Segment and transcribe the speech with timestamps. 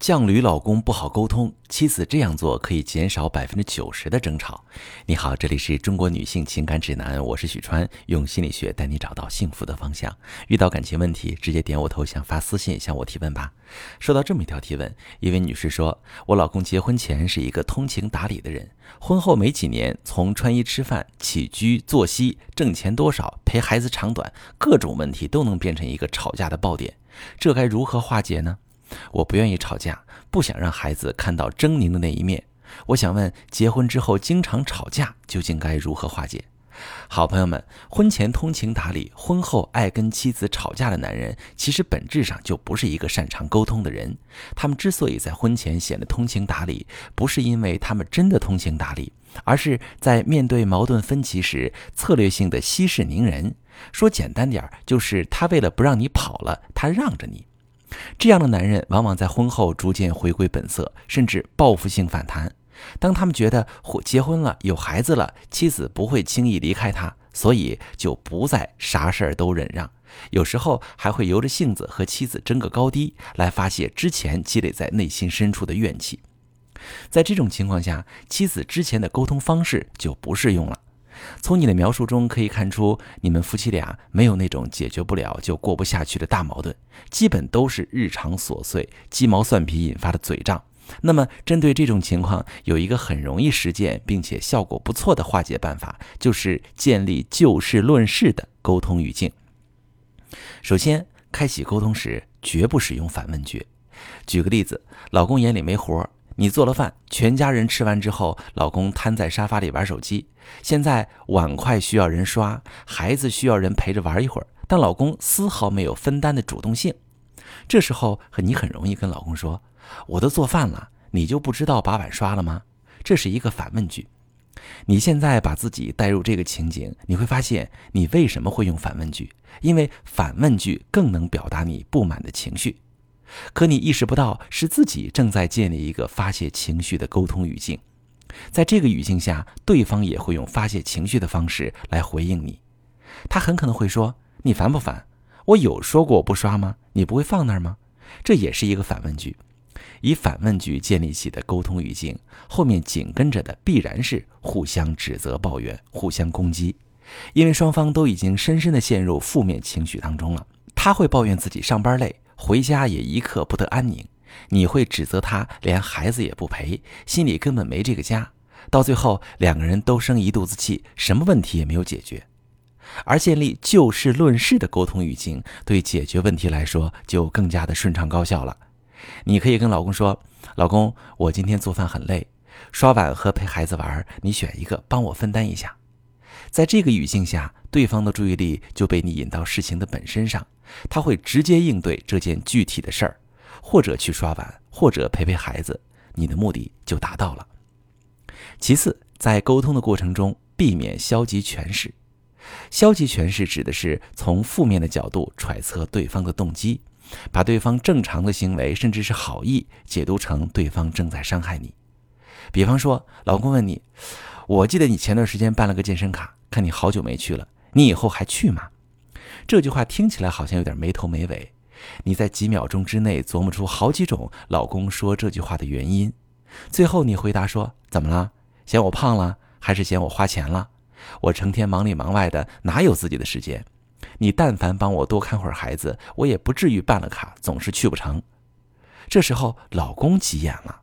[0.00, 4.64] 犟驴老公不好沟通，妻子这样做可以减少百分之九十的争吵。
[5.06, 10.16] 你好，这里是中国女性情感指南，我是许川，用心理学带你找到幸福的方向。
[10.46, 13.52] 遇到感情问题，直接点我头像发私信向我提问吧。
[13.98, 18.70] 收到这么一条提问，一位女士说：“我老公结婚前是一个通情达理的人，
[19.00, 26.94] 婚后没几年，从穿衣吃饭、起居作息、挣钱多少、陪孩子长短，各种问题都能变成一个吵架的爆点，
[27.36, 28.58] 这该如何化解呢？”
[29.12, 32.42] 我不愿意吵架，不想让孩子看到狰狞的那一面。
[32.86, 36.44] 我想问，结婚之后经常吵架，究竟该如何化解？
[37.08, 44.16] 好朋友们，婚前通情达理，婚后爱跟妻子吵架的男人，其实本质上就不是一个擅长沟通的人。
[44.54, 49.12] 他们之所以在婚前显得通情达理，不是因为他们真的通情达理，
[49.42, 53.56] 而是在面对矛盾分歧时，策略性的息事宁人。
[53.90, 57.47] 说简单点儿，就是他为了不让你跑了，他让着你。
[58.18, 62.54] 这样的男人往往在婚后逐渐回归本色，甚至报复性反弹。
[63.00, 63.66] 当他们觉得
[64.04, 69.90] 结婚了、有孩子了，妻子不会轻易离开他，所以就不再啥事儿都忍让。
[70.30, 76.20] 有时候还会由着性子和妻子争个高低，来发泄之前积累在内心深处的怨气。
[77.10, 80.78] 在这种情况下，妻子之前的沟通方式就不适用了。
[81.40, 86.74] 从你的描述中可以看出，你们夫妻俩没有那种解决不了就过不下去的大矛盾，
[87.10, 90.62] 基本都是日常琐碎、鸡毛蒜皮引发的嘴仗。
[91.02, 99.30] 那么，针对这种情况，有一个很容易实践并且效果不错的化解办法，就是建立就事论事的沟通语境。
[100.62, 103.66] 首先，开启沟通时绝不使用反问句。
[104.26, 106.08] 举个例子，老公眼里没活儿。
[106.40, 110.28] 你做了饭，全家人吃完之后，老公瘫在沙发里玩手机。
[110.62, 116.94] 现在碗筷需要人刷，孩子需要人陪着玩一会儿，但老公丝毫没有分担的主动性。
[117.66, 119.60] 这时候，你很容易跟老公说
[120.06, 122.62] ：“我都做饭了，你就不知道把碗刷了吗？”
[123.02, 124.06] 这是一个反问句。
[124.86, 129.28] 你现在把自己带入这个情景，你会发现你为什么会用反问句，
[129.60, 132.76] 因为反问句更能表达你不满的情绪。
[133.52, 137.78] 可你意识不到，是自己正在建立一个发泄情绪的沟通语境，
[138.50, 142.60] 在这个语境下，对方也会用发泄情绪的方式来回应你。
[143.28, 145.06] 他很可能会说：“你烦不烦？
[145.46, 146.76] 我有说过我不刷吗？
[146.92, 147.76] 你不会放那儿吗？”
[148.24, 149.36] 这也是一个反问句。
[150.00, 152.18] 以反问句建立起的沟通语境，
[152.48, 156.74] 后面紧跟着的必然是互相指责、抱怨、互相攻击，
[157.32, 160.46] 因为双方都已经深深的陷入负面情绪当中了。
[160.74, 162.14] 他会抱怨自己上班累。
[162.40, 164.06] 回家也一刻不得安宁，
[164.50, 168.30] 你会指责他连孩子也不陪，心里根本没这个家。
[168.70, 172.26] 到最后，两个人都生一肚子气，什么问题也没有解决。
[173.04, 178.56] 而建立就事论事的沟通语境，对解决问题来说就更加的顺畅高效了。
[179.24, 180.22] 你可以跟老公说
[180.56, 182.28] ：“老公，我今天做饭很累，
[182.70, 185.76] 刷碗和陪孩子玩，你选一个，帮我分担一下。”
[186.50, 190.46] 在这个语境下，对方的注意力就被你引到事情的本身上。
[190.88, 193.16] 他会直接应对这件具体的事儿，
[193.62, 195.80] 或者去刷碗，或者陪陪孩子，
[196.14, 197.46] 你的目的就达到了。
[198.58, 201.92] 其次，在沟通的过程中，避免消极诠释。
[202.70, 206.80] 消极诠释指的是从负面的角度揣测对方的动机，
[207.30, 211.74] 把对方正常的行为甚至是好意解读成对方正在伤害你。
[212.50, 213.82] 比方说，老公问你
[214.48, 218.70] ：“我记得你前段时间办了个健身卡，看你好久没去了，你以后还去吗？”
[219.46, 221.52] 这句话听起来好像有点没头没尾，
[222.04, 226.12] 你在几秒钟之内琢磨出好几种老公说这句话的原因，
[226.70, 228.32] 最后你回答说：“怎么了？
[228.66, 230.68] 嫌我胖了，还是嫌我花钱了？
[231.22, 233.64] 我成天忙里忙外的，哪有自己的时间？
[234.18, 238.22] 你但凡帮我多看会儿孩子，我也不至于办了卡总是去不成。”
[239.08, 240.82] 这时候老公急眼了，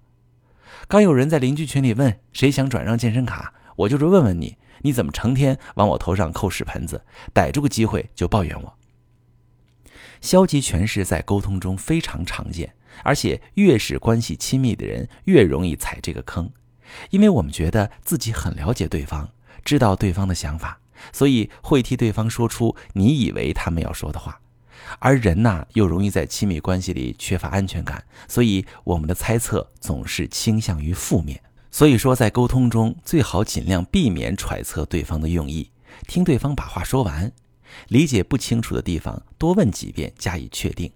[0.88, 4.58] 刚有人在邻居群里问谁想转让健身卡，我就是问问你。
[4.86, 7.04] 你怎么成天往我头上扣屎盆子？
[7.34, 8.78] 逮住个机会就抱怨我。
[10.22, 16.52] 消极诠释在沟通中非常常见，而且越是关系亲密的人越容易踩这个坑，
[17.10, 19.32] 因为我们觉得自己很了解对方，
[19.64, 20.80] 知道对方的想法，
[21.12, 24.40] 所以会替对方说出你以为他们要说的话。
[25.00, 31.42] 而人呐，又容易在亲密关系里缺乏安全感，所以我们的猜测总是倾向于负面。
[31.76, 35.70] 所以说，在沟通中最好尽量避免揣测对方的用意，
[36.08, 37.30] 听对方把话说完，
[37.90, 40.90] 理解不清楚的地方多问几遍加以确定。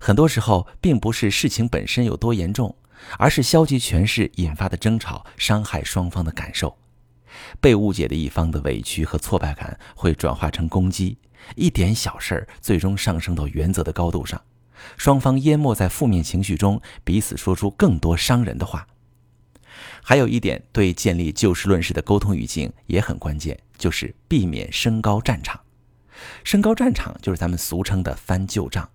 [0.00, 2.74] 很多时候，并不是事情本身有多严重，
[3.18, 6.74] 而是消极诠释引发的争吵伤害双方的感受。
[7.60, 11.18] 被误解的一方的委屈和挫败感会转化成攻击，
[11.56, 14.40] 一点小事儿最终上升到原则的高度上。
[14.96, 18.86] 双方淹没在负面情绪中，彼此说出更多伤人的话。
[20.08, 25.60] 还有一点，对建立就事论事的沟通语境也很关键，就是避免升高战场。
[26.44, 28.88] 升高战场就是咱们俗称的翻旧账，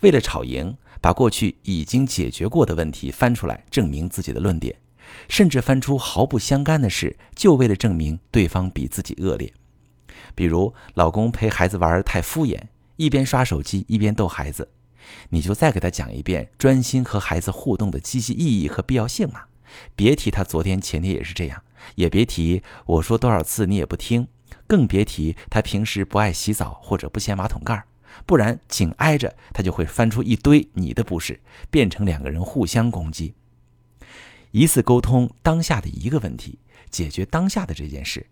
[0.00, 4.74] 为了吵赢，把过去已经解决过的问题翻出来证明自己的论点，
[5.28, 9.54] 甚至翻出毫不相干的事，就为了证明对方比自己恶劣。
[10.34, 12.60] 比如，老公陪孩子玩太敷衍，
[12.96, 14.68] 一边刷手机一边逗孩子，
[15.28, 19.42] 你就再给他讲一遍专心和孩子互动的积极意义和必要性嘛。
[19.94, 21.62] 别提他昨天前天也是这样，
[21.94, 24.28] 也别提我说多少次你也不听，
[24.66, 27.84] 更别提他平时不爱洗澡或者不掀马桶盖
[28.26, 31.40] 不然紧挨着他就会翻出一堆你的不是，
[31.70, 33.34] 变成两个人互相攻击。
[34.50, 36.58] 一次沟通当下的一个问题，
[36.90, 38.26] 解决当下的这件事，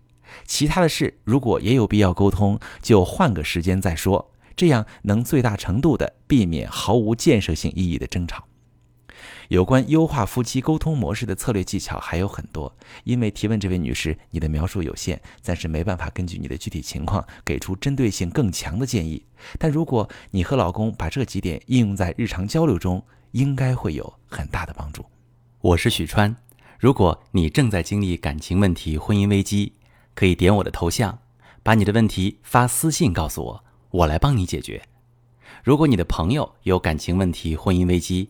[0.45, 8.48] 其他的事如果也有必要沟通，就换个时间再说，这样能最大程度的避免毫无建设性意义的争吵。
[9.49, 12.71] 有关优化夫妻沟通模式的策略技巧还有很多，
[13.03, 19.25] 因为提问这位女士，你的描述有限，暂时没办法根据你的具体情况给出针对性更强的建议。
[19.57, 25.03] 但如果你和老公把这几点应用在日常交流中，应该会有很大的帮助。
[25.61, 26.35] 我是许川，
[26.77, 29.73] 如果你正在经历感情问题、婚姻危机，
[30.13, 31.17] 可以点我的头像，
[31.63, 34.83] 把你的问题发私信告诉我，我来帮你解决。
[35.63, 38.29] 如果你的朋友有感情问题、婚姻危机，